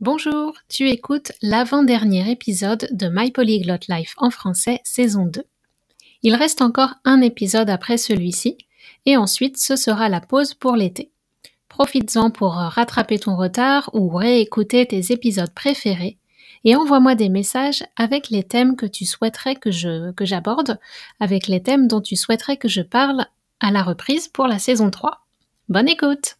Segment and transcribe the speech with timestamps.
[0.00, 5.42] Bonjour, tu écoutes l'avant-dernier épisode de My Polyglot Life en français saison 2.
[6.22, 8.56] Il reste encore un épisode après celui-ci
[9.04, 11.10] et ensuite ce sera la pause pour l'été.
[11.68, 16.16] Profites-en pour rattraper ton retard ou réécouter tes épisodes préférés
[16.64, 20.80] et envoie-moi des messages avec les thèmes que tu souhaiterais que je que j'aborde,
[21.20, 23.26] avec les thèmes dont tu souhaiterais que je parle
[23.60, 25.26] à la reprise pour la saison 3.
[25.68, 26.39] Bonne écoute!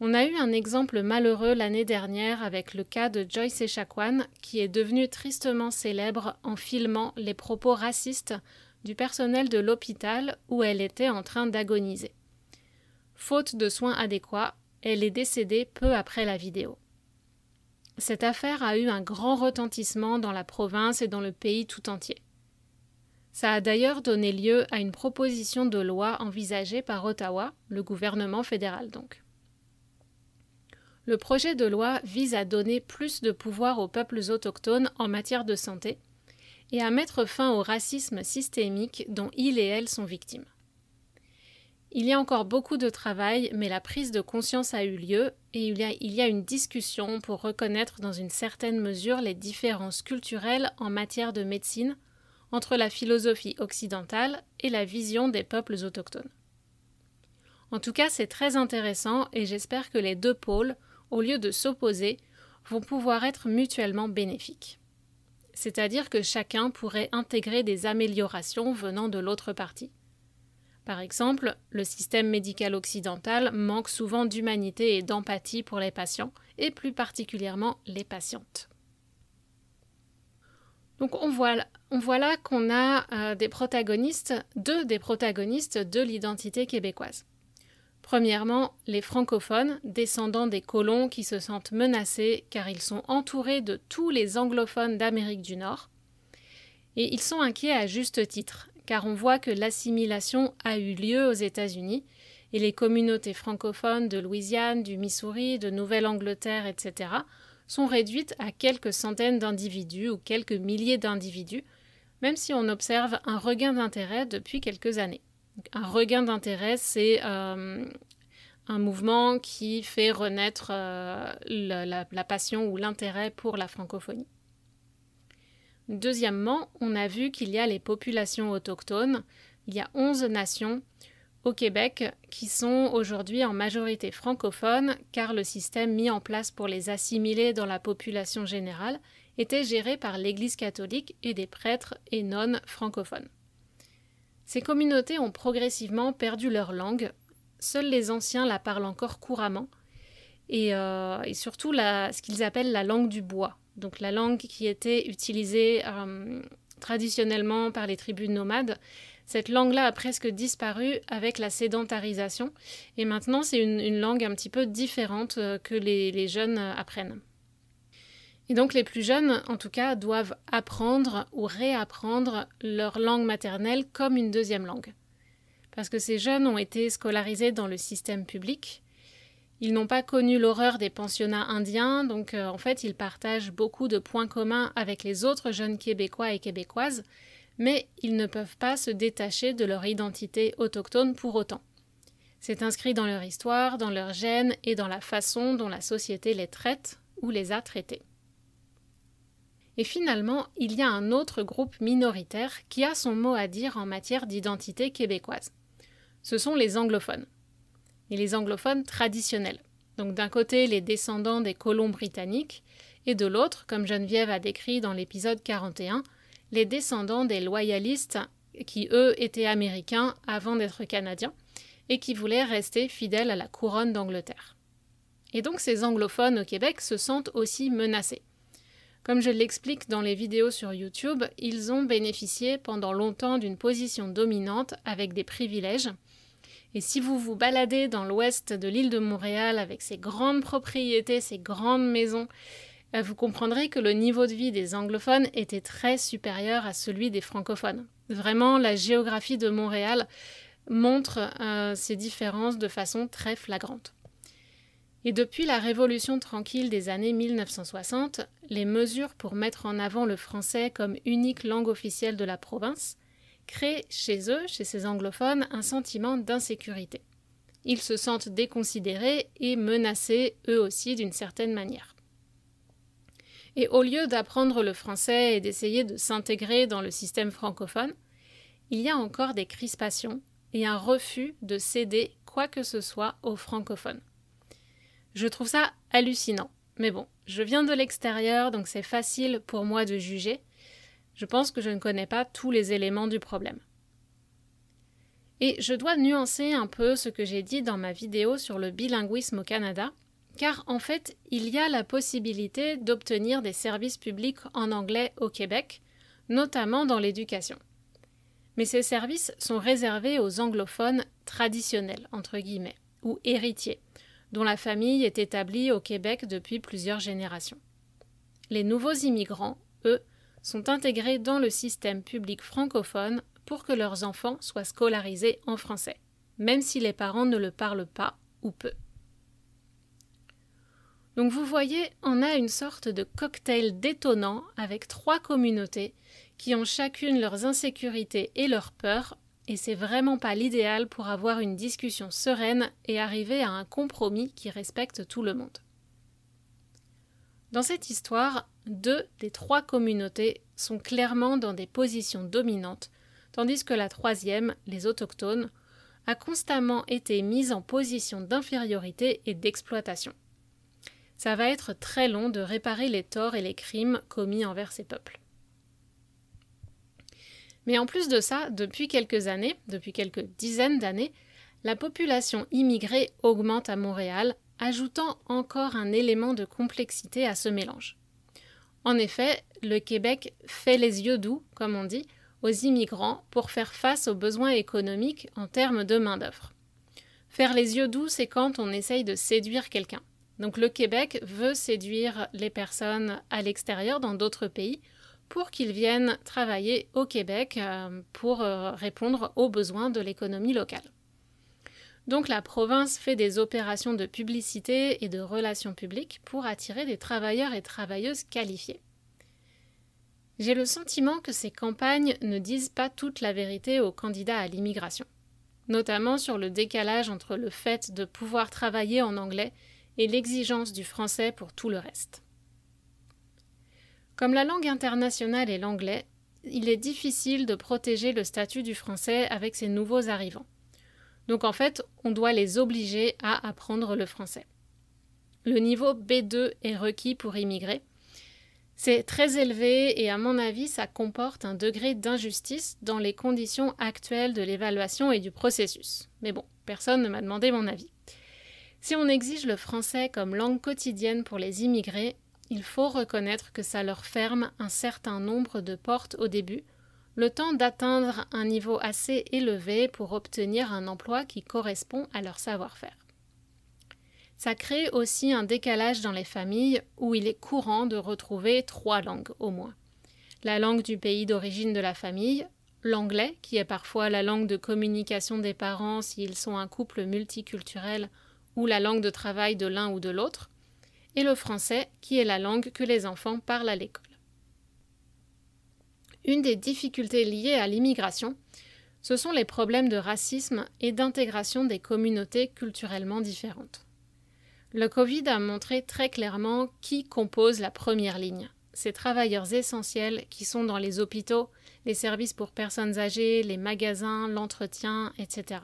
[0.00, 4.60] On a eu un exemple malheureux l'année dernière avec le cas de Joyce Echaquan, qui
[4.60, 8.34] est devenue tristement célèbre en filmant les propos racistes
[8.84, 12.12] du personnel de l'hôpital où elle était en train d'agoniser.
[13.16, 16.78] Faute de soins adéquats, elle est décédée peu après la vidéo.
[17.96, 21.90] Cette affaire a eu un grand retentissement dans la province et dans le pays tout
[21.90, 22.22] entier.
[23.32, 28.44] Ça a d'ailleurs donné lieu à une proposition de loi envisagée par Ottawa, le gouvernement
[28.44, 29.22] fédéral donc.
[31.08, 35.46] Le projet de loi vise à donner plus de pouvoir aux peuples autochtones en matière
[35.46, 35.96] de santé
[36.70, 40.44] et à mettre fin au racisme systémique dont ils et elles sont victimes.
[41.93, 45.32] Il y a encore beaucoup de travail, mais la prise de conscience a eu lieu
[45.55, 50.70] et il y a, une discussion pour reconnaître dans une certaine mesure les différences culturelles
[50.76, 51.96] en matière de médecine
[52.52, 56.28] entre la philosophie occidentale et la vision des peuples autochtones.
[57.70, 60.76] En tout cas, c'est très intéressant et j'espère que les deux pôles,
[61.10, 62.19] au lieu de s'opposer,
[62.69, 64.78] vont pouvoir être mutuellement bénéfiques.
[65.55, 69.90] C'est-à-dire que chacun pourrait intégrer des améliorations venant de l'autre partie.
[70.84, 76.70] Par exemple, le système médical occidental manque souvent d'humanité et d'empathie pour les patients, et
[76.70, 78.69] plus particulièrement les patientes.
[80.99, 81.56] Donc on voit,
[82.19, 87.25] là qu'on a euh, des protagonistes, deux des protagonistes de l'identité québécoise.
[88.08, 93.78] Premièrement, les francophones, descendants des colons qui se sentent menacés car ils sont entourés de
[93.90, 95.90] tous les anglophones d'Amérique du Nord.
[96.96, 101.28] Et ils sont inquiets à juste titre, car on voit que l'assimilation a eu lieu
[101.28, 102.02] aux États-Unis
[102.55, 107.11] et les communautés francophones de Louisiane, du Missouri, de Nouvelle-Angleterre, etc.,
[107.66, 111.62] sont réduites à quelques centaines d'individus ou quelques milliers d'individus,
[112.22, 115.20] même si on observe un regain d'intérêt depuis quelques années.
[115.72, 117.84] Un regain d'intérêt, c'est euh,
[118.69, 124.26] un mouvement qui fait renaître euh, la passion ou l'intérêt pour la francophonie.
[125.88, 129.25] Deuxièmement, on a vu qu'il y a les populations autochtones.
[129.66, 130.82] Il y a 11 nations
[131.44, 136.69] au Québec qui sont aujourd'hui en majorité francophones car le système mis en place pour
[136.69, 139.00] les assimiler dans la population générale
[139.38, 143.28] était géré par l'Église catholique et des prêtres et nonnes francophones.
[144.48, 147.12] Ces communautés ont progressivement perdu leur langue,
[147.60, 149.68] seuls les anciens la parlent encore couramment,
[150.48, 155.06] et, euh, surtout ce qu'ils appellent la langue du bois, donc la langue qui était
[155.06, 156.40] utilisée euh,
[156.80, 158.78] traditionnellement par les tribus nomades.
[159.26, 162.50] Cette langue-là a presque disparu avec la sédentarisation
[162.96, 167.20] et maintenant c'est une, langue un petit peu différente euh, que les, jeunes apprennent.
[168.49, 173.85] Et donc les plus jeunes, en tout cas, doivent apprendre ou réapprendre leur langue maternelle
[173.93, 174.95] comme une deuxième langue.
[175.76, 178.83] Parce que ces jeunes ont été scolarisés dans le système public,
[179.61, 183.88] ils n'ont pas connu l'horreur des pensionnats indiens, donc euh, en fait ils partagent beaucoup
[183.88, 187.02] de points communs avec les autres jeunes Québécois et Québécoises,
[187.59, 191.61] mais ils ne peuvent pas se détacher de leur identité autochtone pour autant.
[192.38, 196.35] C'est inscrit dans leur histoire, dans leur gènes et dans la façon dont la société
[196.35, 198.02] les traite ou les a traités.
[199.78, 203.76] Et finalement, il y a un autre groupe minoritaire qui a son mot à dire
[203.76, 205.52] en matière d'identité québécoise.
[206.23, 207.26] Ce sont les anglophones
[208.11, 209.61] et les anglophones traditionnels.
[209.97, 212.64] Donc d'un côté les descendants des colons britanniques
[213.06, 216.02] et de l'autre, comme Geneviève a décrit dans l'épisode 41,
[216.50, 218.18] les descendants des loyalistes
[218.66, 221.32] qui eux étaient américains avant d'être canadiens
[221.88, 224.56] et qui voulaient rester fidèles à la couronne d'Angleterre.
[225.32, 228.23] Et donc ces anglophones au Québec se sentent aussi menacés.
[229.08, 234.06] Comme je l'explique dans les vidéos sur YouTube, ils ont bénéficié pendant longtemps d'une position
[234.06, 235.88] dominante avec des privilèges,
[236.74, 241.22] et si vous vous baladez dans l'ouest de l'île de Montréal avec ses grandes propriétés,
[241.22, 242.28] ses grandes maisons
[242.94, 247.10] euh, vous comprendrez que le niveau de vie des anglophones était très supérieur à celui
[247.10, 247.86] des francophones.
[248.10, 250.06] Vraiment, la géographie de Montréal
[250.68, 253.94] montre euh, ces différences de façon très flagrante.
[255.05, 260.17] Et depuis la Révolution tranquille des années 1960, les mesures pour mettre en avant le
[260.17, 262.97] français comme unique langue officielle de la province
[263.47, 267.00] créent chez eux, chez ces anglophones, un sentiment d'insécurité.
[267.64, 271.95] Ils se sentent déconsidérés et menacés eux aussi d'une certaine manière.
[273.57, 277.93] Et au lieu d'apprendre le français et d'essayer de s'intégrer dans le système francophone,
[278.71, 280.21] il y a encore des crispations
[280.52, 284.00] et un refus de céder quoi que ce soit aux francophones.
[285.18, 286.48] Je trouve ça hallucinant.
[286.78, 290.38] Mais bon, je viens de l'extérieur, donc c'est facile pour moi de juger.
[291.14, 293.58] Je pense que je ne connais pas tous les éléments du problème.
[295.40, 298.70] Et je dois nuancer un peu ce que j'ai dit dans ma vidéo sur le
[298.70, 299.90] bilinguisme au Canada,
[300.37, 305.30] car en fait, il y a la possibilité d'obtenir des services publics en anglais au
[305.30, 305.82] Québec,
[306.28, 307.58] notamment dans l'éducation.
[308.56, 313.80] Mais ces services sont réservés aux anglophones traditionnels, entre guillemets, ou héritiers,
[314.32, 317.58] dont la famille est établie au Québec depuis plusieurs générations.
[318.50, 320.00] Les nouveaux immigrants, eux,
[320.42, 325.97] sont intégrés dans le système public francophone pour que leurs enfants soient scolarisés en français,
[326.38, 328.73] même si les parents ne le parlent pas ou peu.
[331.16, 335.94] Donc vous voyez, on a une sorte de cocktail détonnant avec trois communautés
[336.37, 339.18] qui ont chacune leurs insécurités et leurs peurs,
[339.49, 344.31] et c'est vraiment pas l'idéal pour avoir une discussion sereine et arriver à un compromis
[344.33, 345.59] qui respecte tout le monde.
[347.50, 352.90] Dans cette histoire, deux des trois communautés sont clairement dans des positions dominantes,
[353.33, 355.50] tandis que la troisième, les autochtones,
[356.07, 360.12] a constamment été mise en position d'infériorité et d'exploitation
[361.19, 364.85] ça va être très long de réparer les torts et les crimes commis envers ces
[364.85, 365.19] peuples.
[367.68, 371.12] Mais en plus de ça, depuis quelques années, depuis quelques dizaines d'années,
[371.64, 377.98] la population immigrée augmente à Montréal, ajoutant encore un élément de complexité à ce mélange.
[378.84, 382.06] En effet, le Québec fait les yeux doux, comme on dit,
[382.40, 386.54] aux immigrants pour faire face aux besoins économiques en termes de main-d'œuvre.
[387.28, 390.00] Faire les yeux doux, c'est quand on essaye de séduire quelqu'un.
[390.38, 394.80] Donc le Québec veut séduire les personnes à l'extérieur, dans d'autres pays,
[395.28, 400.92] pour qu'ils viennent travailler au Québec euh, pour euh, répondre aux besoins de l'économie locale.
[402.06, 406.97] Donc la province fait des opérations de publicité et de relations publiques pour attirer des
[406.97, 408.80] travailleurs et travailleuses qualifiés.
[410.38, 414.49] J'ai le sentiment que ces campagnes ne disent pas toute la vérité aux candidats à
[414.49, 415.04] l'immigration,
[415.66, 419.52] notamment sur le décalage entre le fait de pouvoir travailler en anglais
[419.99, 422.23] et l'exigence du français pour tout le reste.
[424.18, 426.04] Comme la langue internationale est l'anglais,
[426.42, 430.46] il est difficile de protéger le statut du français avec ces nouveaux arrivants.
[431.28, 434.44] Donc en fait, on doit les obliger à apprendre le français.
[435.44, 437.80] Le niveau B2 est requis pour immigrer.
[438.75, 443.72] C'est très élevé et à mon avis, ça comporte un degré d'injustice dans les conditions
[443.78, 446.08] actuelles de l'évaluation et du processus.
[446.22, 447.92] Mais bon, personne ne m'a demandé mon avis.
[448.80, 452.16] Si on exige le français comme langue quotidienne pour les immigrés,
[452.50, 456.64] il faut reconnaître que ça leur ferme un certain nombre de portes au début,
[457.14, 462.38] le temps d'atteindre un niveau assez élevé pour obtenir un emploi qui correspond à leur
[462.38, 462.97] savoir-faire.
[464.37, 469.02] Ça crée aussi un décalage dans les familles où il est courant de retrouver trois
[469.02, 469.75] langues au moins.
[470.45, 472.47] La langue du pays d'origine de la famille,
[472.85, 478.09] l'anglais, qui est parfois la langue de communication des parents s'ils sont un couple multiculturel
[478.55, 480.50] ou la langue de travail de l'un ou de l'autre,
[481.18, 484.04] et le français, qui est la langue que les enfants parlent à l'école.
[486.25, 488.37] Une des difficultés liées à l'immigration,
[489.02, 493.84] ce sont les problèmes de racisme et d'intégration des communautés culturellement différentes.
[494.72, 500.44] Le Covid a montré très clairement qui compose la première ligne, ces travailleurs essentiels qui
[500.44, 501.50] sont dans les hôpitaux,
[501.84, 505.62] les services pour personnes âgées, les magasins, l'entretien, etc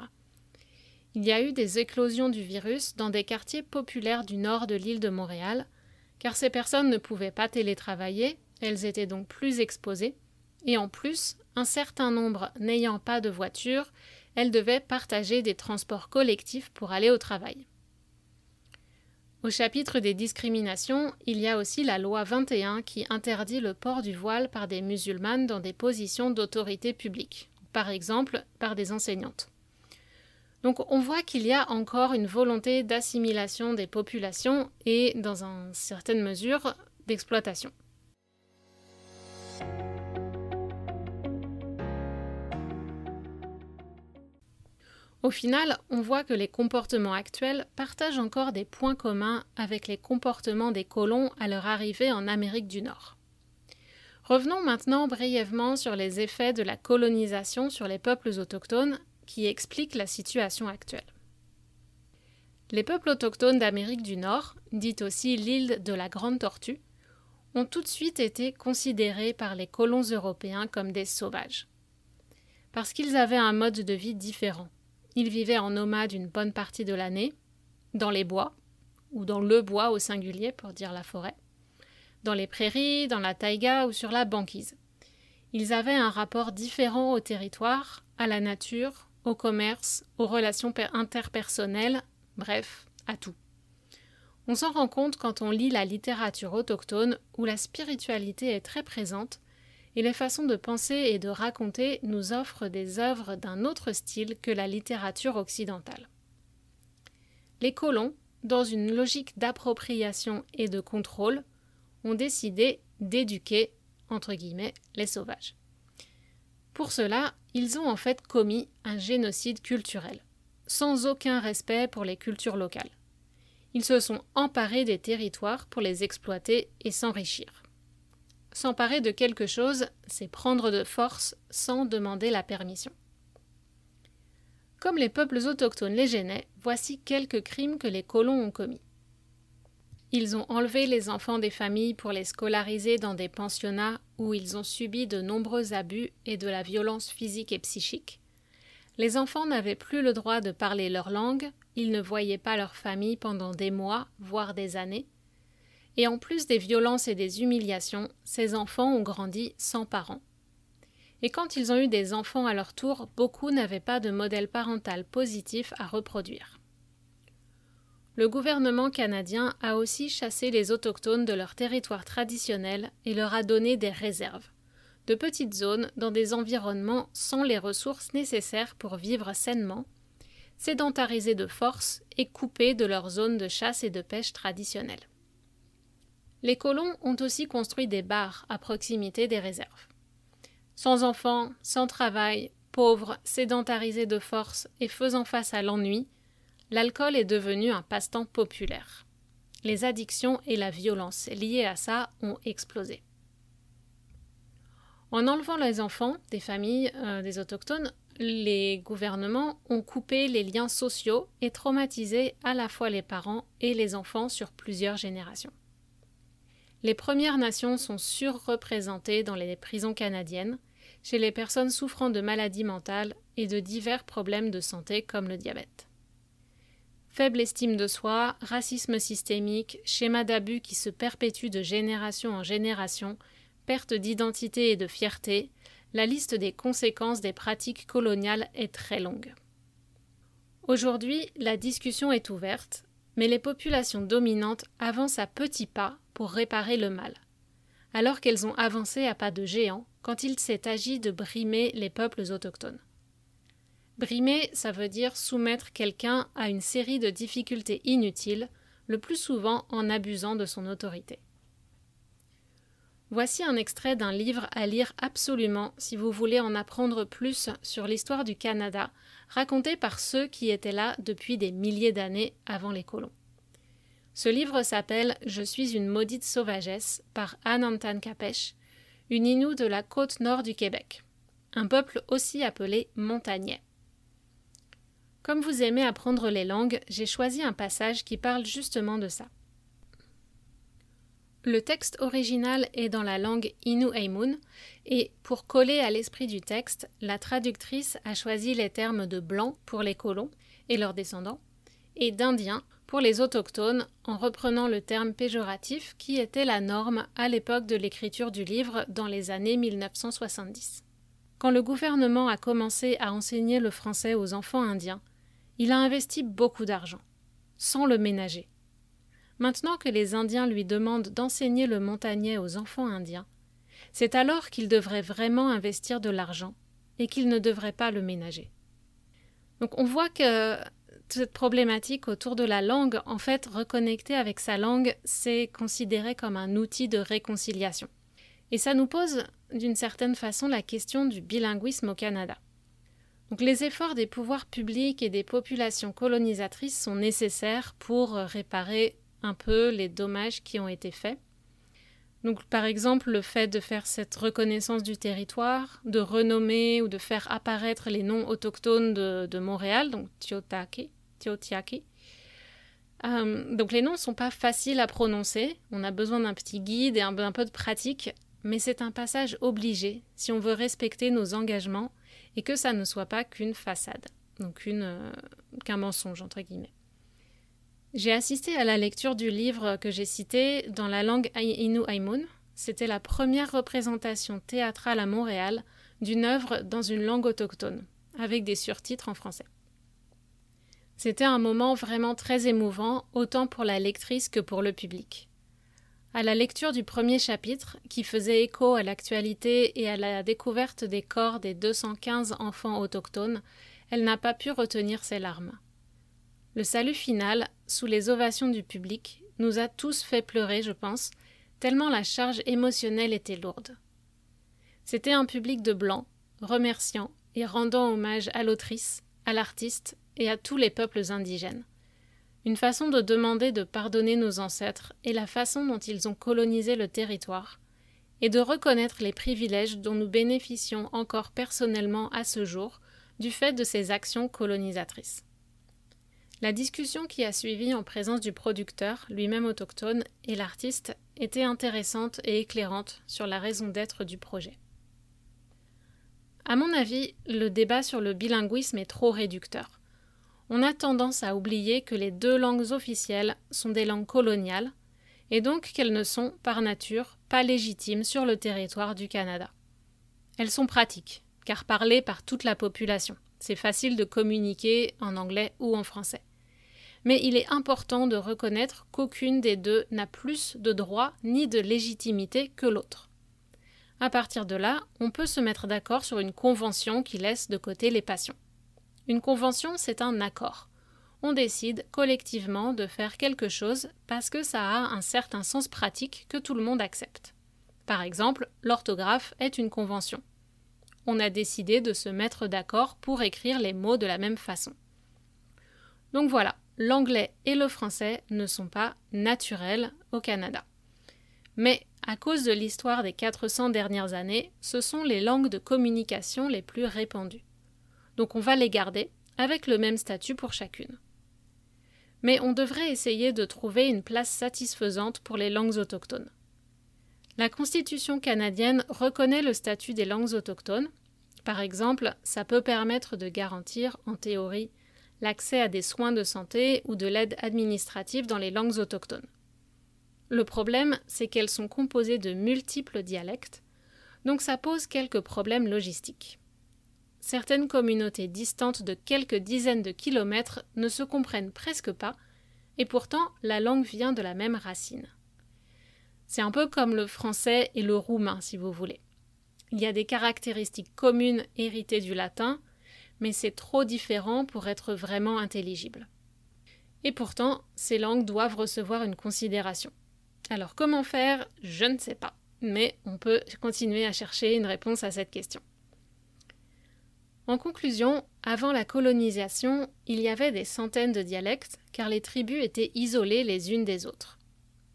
[1.14, 4.74] il y a eu des éclosions du virus dans des quartiers populaires du nord de
[4.74, 5.66] l'île de Montréal,
[6.18, 10.16] car ces personnes ne pouvaient pas télétravailler, elles étaient donc plus exposées,
[10.66, 13.92] et en plus, un certain nombre n'ayant pas de voiture,
[14.34, 17.66] elles devaient partager des transports collectifs pour aller au travail.
[19.44, 24.02] Au chapitre des discriminations, il y a aussi la loi 21 qui interdit le port
[24.02, 29.50] du voile par des musulmanes dans des positions d'autorité publique, par exemple par des enseignantes.
[30.64, 35.74] Donc on voit qu'il y a encore une volonté d'assimilation des populations et, dans une
[35.74, 36.74] certaine mesure,
[37.06, 37.70] d'exploitation.
[45.22, 49.98] Au final, on voit que les comportements actuels partagent encore des points communs avec les
[49.98, 53.18] comportements des colons à leur arrivée en Amérique du Nord.
[54.24, 59.94] Revenons maintenant brièvement sur les effets de la colonisation sur les peuples autochtones qui expliquent
[59.94, 61.02] la situation actuelle.
[62.70, 66.80] Les peuples autochtones d'Amérique du Nord, dite aussi l'île de la Grande Tortue,
[67.54, 71.68] ont tout de suite été considérés par les colons européens comme des sauvages.
[72.72, 74.68] Parce qu'ils avaient un mode de vie différent.
[75.14, 77.32] Ils vivaient en nomade une bonne partie de l'année,
[77.92, 78.56] dans les bois,
[79.12, 81.36] ou dans le bois au singulier pour dire la forêt,
[82.24, 84.74] dans les prairies, dans la taïga ou sur la banquise.
[85.52, 92.02] Ils avaient un rapport différent au territoire, à la nature, au commerce, aux relations interpersonnelles,
[92.36, 93.34] bref, à tout.
[94.46, 98.82] On s'en rend compte quand on lit la littérature autochtone où la spiritualité est très
[98.82, 99.40] présente
[99.96, 104.36] et les façons de penser et de raconter nous offrent des œuvres d'un autre style
[104.42, 106.08] que la littérature occidentale.
[107.60, 111.44] Les colons, dans une logique d'appropriation et de contrôle,
[112.02, 113.72] ont décidé d'éduquer,
[114.10, 115.54] entre guillemets, les sauvages.
[116.74, 120.18] Pour cela, ils ont en fait commis un génocide culturel,
[120.66, 122.90] sans aucun respect pour les cultures locales.
[123.74, 127.62] Ils se sont emparés des territoires pour les exploiter et s'enrichir.
[128.52, 132.92] S'emparer de quelque chose, c'est prendre de force sans demander la permission.
[134.80, 138.83] Comme les peuples autochtones les gênaient, voici quelques crimes que les colons ont commis.
[140.16, 144.56] Ils ont enlevé les enfants des familles pour les scolariser dans des pensionnats où ils
[144.56, 148.20] ont subi de nombreux abus et de la violence physique et psychique.
[148.96, 152.76] Les enfants n'avaient plus le droit de parler leur langue, ils ne voyaient pas leur
[152.76, 155.08] famille pendant des mois, voire des années,
[155.96, 160.22] et en plus des violences et des humiliations, ces enfants ont grandi sans parents.
[161.22, 164.46] Et quand ils ont eu des enfants à leur tour, beaucoup n'avaient pas de modèle
[164.46, 166.53] parental positif à reproduire.
[168.16, 173.42] Le gouvernement canadien a aussi chassé les autochtones de leur territoire traditionnel et leur a
[173.42, 174.50] donné des réserves,
[175.08, 179.84] de petites zones dans des environnements sans les ressources nécessaires pour vivre sainement,
[180.58, 185.08] sédentarisés de force et coupés de leur zone de chasse et de pêche traditionnelle.
[186.44, 189.88] Les colons ont aussi construit des bars à proximité des réserves.
[190.76, 196.06] Sans enfants, sans travail, pauvres, sédentarisés de force et faisant face à l'ennui,
[196.70, 199.06] l'alcool est devenu un passe-temps populaire.
[199.62, 203.02] Les addictions et la violence liées à ça ont explosé.
[205.10, 210.68] En enlevant les enfants des familles euh, des autochtones, les gouvernements ont coupé les liens
[210.68, 215.52] sociaux et traumatisé à la fois les parents et les enfants sur plusieurs générations.
[216.82, 220.58] Les Premières Nations sont surreprésentées dans les prisons canadiennes,
[221.02, 225.36] chez les personnes souffrant de maladies mentales et de divers problèmes de santé comme le
[225.36, 225.86] diabète.
[227.14, 233.16] Faible estime de soi, racisme systémique, schéma d'abus qui se perpétue de génération en génération,
[233.66, 235.52] perte d'identité et de fierté,
[235.92, 239.32] la liste des conséquences des pratiques coloniales est très longue.
[240.66, 242.82] Aujourd'hui, la discussion est ouverte,
[243.14, 247.14] mais les populations dominantes avancent à petits pas pour réparer le mal,
[247.92, 251.90] alors qu'elles ont avancé à pas de géant quand il s'est agi de brimer les
[251.90, 252.80] peuples autochtones.
[253.98, 258.48] Brimer, ça veut dire soumettre quelqu'un à une série de difficultés inutiles,
[258.86, 261.20] le plus souvent en abusant de son autorité.
[263.10, 267.86] Voici un extrait d'un livre à lire absolument si vous voulez en apprendre plus sur
[267.86, 268.90] l'histoire du Canada,
[269.28, 273.12] raconté par ceux qui étaient là depuis des milliers d'années avant les colons.
[274.14, 278.54] Ce livre s'appelle Je suis une maudite sauvagesse par Anantan Kapesh,
[279.10, 281.04] une Inou de la côte nord du Québec,
[281.54, 283.60] un peuple aussi appelé montagnais.
[285.24, 289.24] Comme vous aimez apprendre les langues, j'ai choisi un passage qui parle justement de ça.
[291.44, 294.36] Le texte original est dans la langue Innu-Aimun
[294.84, 299.56] et pour coller à l'esprit du texte, la traductrice a choisi les termes de blanc
[299.64, 300.30] pour les colons
[300.68, 301.40] et leurs descendants
[301.96, 307.30] et d'indien pour les autochtones en reprenant le terme péjoratif qui était la norme à
[307.30, 310.84] l'époque de l'écriture du livre dans les années 1970.
[311.38, 315.00] Quand le gouvernement a commencé à enseigner le français aux enfants indiens,
[315.58, 317.00] il a investi beaucoup d'argent,
[317.56, 318.48] sans le ménager.
[319.38, 323.26] Maintenant que les Indiens lui demandent d'enseigner le montagnais aux enfants indiens,
[323.92, 326.54] c'est alors qu'il devrait vraiment investir de l'argent
[326.98, 328.50] et qu'il ne devrait pas le ménager.
[329.60, 330.56] Donc on voit que
[331.08, 336.36] cette problématique autour de la langue, en fait, reconnecter avec sa langue, c'est considéré comme
[336.36, 337.88] un outil de réconciliation.
[338.50, 342.36] Et ça nous pose d'une certaine façon la question du bilinguisme au Canada.
[343.30, 349.34] Donc les efforts des pouvoirs publics et des populations colonisatrices sont nécessaires pour réparer un
[349.34, 351.18] peu les dommages qui ont été faits.
[352.24, 356.96] Donc, par exemple, le fait de faire cette reconnaissance du territoire, de renommer ou de
[356.96, 361.84] faire apparaître les noms autochtones de, Montréal, donc Tiotaki, Tiotiaki.
[363.04, 365.58] Euh, donc, les noms ne sont pas faciles à prononcer.
[365.70, 369.36] On a besoin d'un petit guide et un peu de pratique, mais c'est un passage
[369.42, 371.92] obligé si on veut respecter nos engagements
[372.36, 374.06] et que ça ne soit pas qu'une façade,
[374.40, 375.12] donc euh,
[375.64, 376.72] qu'un mensonge entre guillemets.
[377.94, 382.22] J'ai assisté à la lecture du livre que j'ai cité dans la langue Innu Aimun.
[382.56, 385.62] C'était la première représentation théâtrale à Montréal
[386.00, 387.84] d'une œuvre dans une langue autochtone,
[388.18, 389.46] avec des surtitres en français.
[390.96, 395.28] C'était un moment vraiment très émouvant, autant pour la lectrice que pour le public.
[396.16, 400.84] À la lecture du premier chapitre, qui faisait écho à l'actualité et à la découverte
[400.84, 403.42] des corps des 215 enfants autochtones,
[403.90, 405.58] elle n'a pas pu retenir ses larmes.
[406.54, 411.10] Le salut final, sous les ovations du public, nous a tous fait pleurer, je pense,
[411.58, 413.76] tellement la charge émotionnelle était lourde.
[414.84, 416.06] C'était un public de blancs,
[416.42, 421.64] remerciant et rendant hommage à l'autrice, à l'artiste et à tous les peuples indigènes.
[422.46, 426.76] Une façon de demander de pardonner nos ancêtres et la façon dont ils ont colonisé
[426.76, 427.58] le territoire,
[428.20, 432.80] et de reconnaître les privilèges dont nous bénéficions encore personnellement à ce jour
[433.18, 435.24] du fait de ces actions colonisatrices.
[436.42, 442.20] La discussion qui a suivi en présence du producteur, lui-même autochtone, et l'artiste était intéressante
[442.24, 444.58] et éclairante sur la raison d'être du projet.
[446.44, 449.80] À mon avis, le débat sur le bilinguisme est trop réducteur.
[450.50, 454.72] On a tendance à oublier que les deux langues officielles sont des langues coloniales,
[455.30, 459.50] et donc qu'elles ne sont, par nature, pas légitimes sur le territoire du Canada.
[460.38, 463.16] Elles sont pratiques, car parlées par toute la population.
[463.38, 466.22] C'est facile de communiquer en anglais ou en français
[467.04, 471.60] mais il est important de reconnaître qu'aucune des deux n'a plus de droit ni de
[471.60, 473.10] légitimité que l'autre.
[474.00, 477.56] À partir de là, on peut se mettre d'accord sur une convention qui laisse de
[477.56, 478.34] côté les passions.
[479.06, 480.68] Une convention, c'est un accord.
[481.22, 486.26] On décide collectivement de faire quelque chose parce que ça a un certain sens pratique
[486.28, 487.34] que tout le monde accepte.
[487.86, 490.22] Par exemple, l'orthographe est une convention.
[491.06, 494.72] On a décidé de se mettre d'accord pour écrire les mots de la même façon.
[496.14, 500.64] Donc voilà, l'anglais et le français ne sont pas naturels au Canada.
[501.56, 506.48] Mais à cause de l'histoire des 400 dernières années, ce sont les langues de communication
[506.48, 507.44] les plus répandues.
[508.16, 510.98] Donc on va les garder, avec le même statut pour chacune.
[512.22, 516.30] Mais on devrait essayer de trouver une place satisfaisante pour les langues autochtones.
[517.36, 520.88] La Constitution canadienne reconnaît le statut des langues autochtones.
[521.44, 524.70] Par exemple, ça peut permettre de garantir, en théorie,
[525.20, 529.26] l'accès à des soins de santé ou de l'aide administrative dans les langues autochtones.
[530.28, 533.62] Le problème, c'est qu'elles sont composées de multiples dialectes,
[534.24, 536.38] donc ça pose quelques problèmes logistiques.
[537.26, 542.14] Certaines communautés distantes de quelques dizaines de kilomètres ne se comprennent presque pas,
[542.76, 545.08] et pourtant la langue vient de la même racine.
[546.26, 549.00] C'est un peu comme le français et le roumain, si vous voulez.
[549.72, 552.60] Il y a des caractéristiques communes héritées du latin,
[553.20, 556.08] mais c'est trop différent pour être vraiment intelligible.
[557.04, 559.92] Et pourtant, ces langues doivent recevoir une considération.
[560.50, 561.48] Alors comment faire?
[561.62, 565.62] Je ne sais pas, mais on peut continuer à chercher une réponse à cette question.
[567.46, 572.64] En conclusion, avant la colonisation, il y avait des centaines de dialectes, car les tribus
[572.64, 574.38] étaient isolées les unes des autres.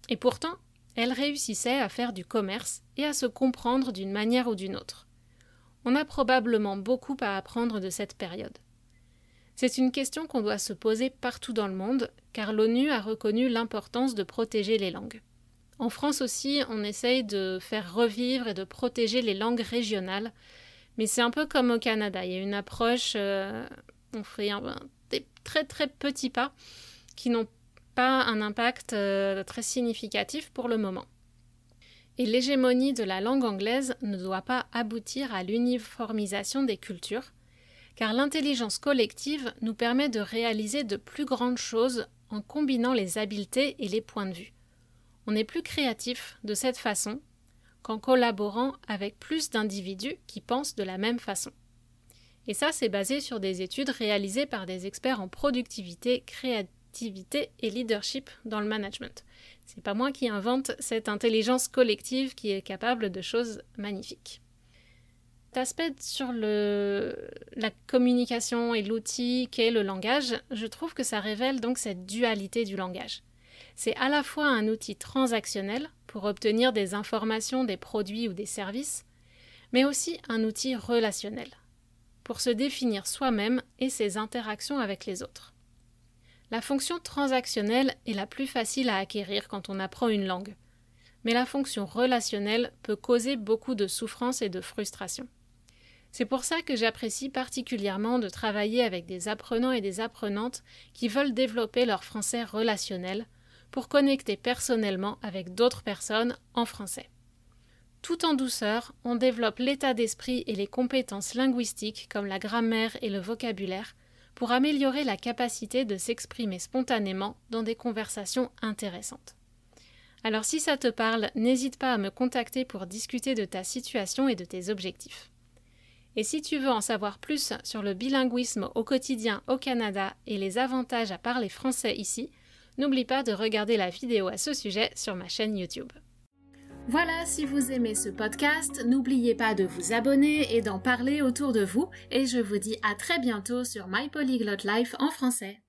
[0.09, 0.55] Et pourtant,
[0.95, 5.07] elles réussissaient à faire du commerce et à se comprendre d'une manière ou d'une autre.
[5.85, 8.57] On a probablement beaucoup à apprendre de cette période.
[9.55, 13.47] C'est une question qu'on doit se poser partout dans le monde, car l'ONU a reconnu
[13.47, 15.21] l'importance de protéger les langues.
[15.79, 20.33] En France aussi, on essaye de faire revivre et de protéger les langues régionales,
[20.99, 22.25] mais c'est un peu comme au Canada.
[22.25, 23.65] Il y a une approche, euh,
[24.13, 24.51] on fait
[25.09, 26.51] des très très petits pas
[27.15, 27.47] qui n'ont
[27.95, 31.05] pas un impact euh, très significatif pour le moment.
[32.17, 37.31] Et l'hégémonie de la langue anglaise ne doit pas aboutir à l'uniformisation des cultures,
[37.95, 43.77] car l'intelligence collective nous permet de réaliser de plus grandes choses en combinant les habiletés
[43.79, 44.51] et les points de vue.
[45.27, 47.21] On est plus créatif de cette façon
[47.81, 51.51] qu'en collaborant avec plus d'individus qui pensent de la même façon.
[52.47, 57.69] Et ça, c'est basé sur des études réalisées par des experts en productivité, créativité et
[57.69, 59.23] leadership dans le management.
[59.65, 64.41] C'est pas moi qui invente cette intelligence collective qui est capable de choses magnifiques.
[65.49, 71.59] Cet aspect sur la communication et l'outil qu'est le langage, je trouve que ça révèle
[71.59, 73.21] donc cette dualité du langage.
[73.81, 78.45] C'est à la fois un outil transactionnel pour obtenir des informations des produits ou des
[78.45, 79.05] services,
[79.71, 81.47] mais aussi un outil relationnel
[82.25, 85.53] pour se définir soi-même et ses interactions avec les autres.
[86.51, 90.57] La fonction transactionnelle est la plus facile à acquérir quand on apprend une langue,
[91.23, 95.25] mais la fonction relationnelle peut causer beaucoup de souffrance et de frustration.
[96.11, 101.07] C'est pour ça que j'apprécie particulièrement de travailler avec des apprenants et des apprenantes qui
[101.07, 103.25] veulent développer leur français relationnel
[103.71, 107.10] pour connecter personnellement avec d'autres personnes en français.
[108.01, 113.10] Tout en douceur, on développe l'état d'esprit et les compétences linguistiques comme la grammaire et
[113.10, 113.95] le vocabulaire
[114.36, 119.36] pour améliorer la capacité de s'exprimer spontanément dans des conversations intéressantes.
[120.23, 124.29] Alors si ça te parle, n'hésite pas à me contacter pour discuter de ta situation
[124.29, 125.29] et de tes objectifs.
[126.15, 130.38] Et si tu veux en savoir plus sur le bilinguisme au quotidien au Canada et
[130.38, 132.32] les avantages à parler français ici,
[132.77, 135.91] n'oublie pas de regarder la vidéo à ce sujet sur ma chaîne YouTube.
[136.88, 141.51] Voilà, si vous aimez ce podcast, n'oubliez pas de vous abonner et d'en parler autour
[141.51, 145.60] de vous, et je vous dis à très bientôt sur My Polyglot Life en français.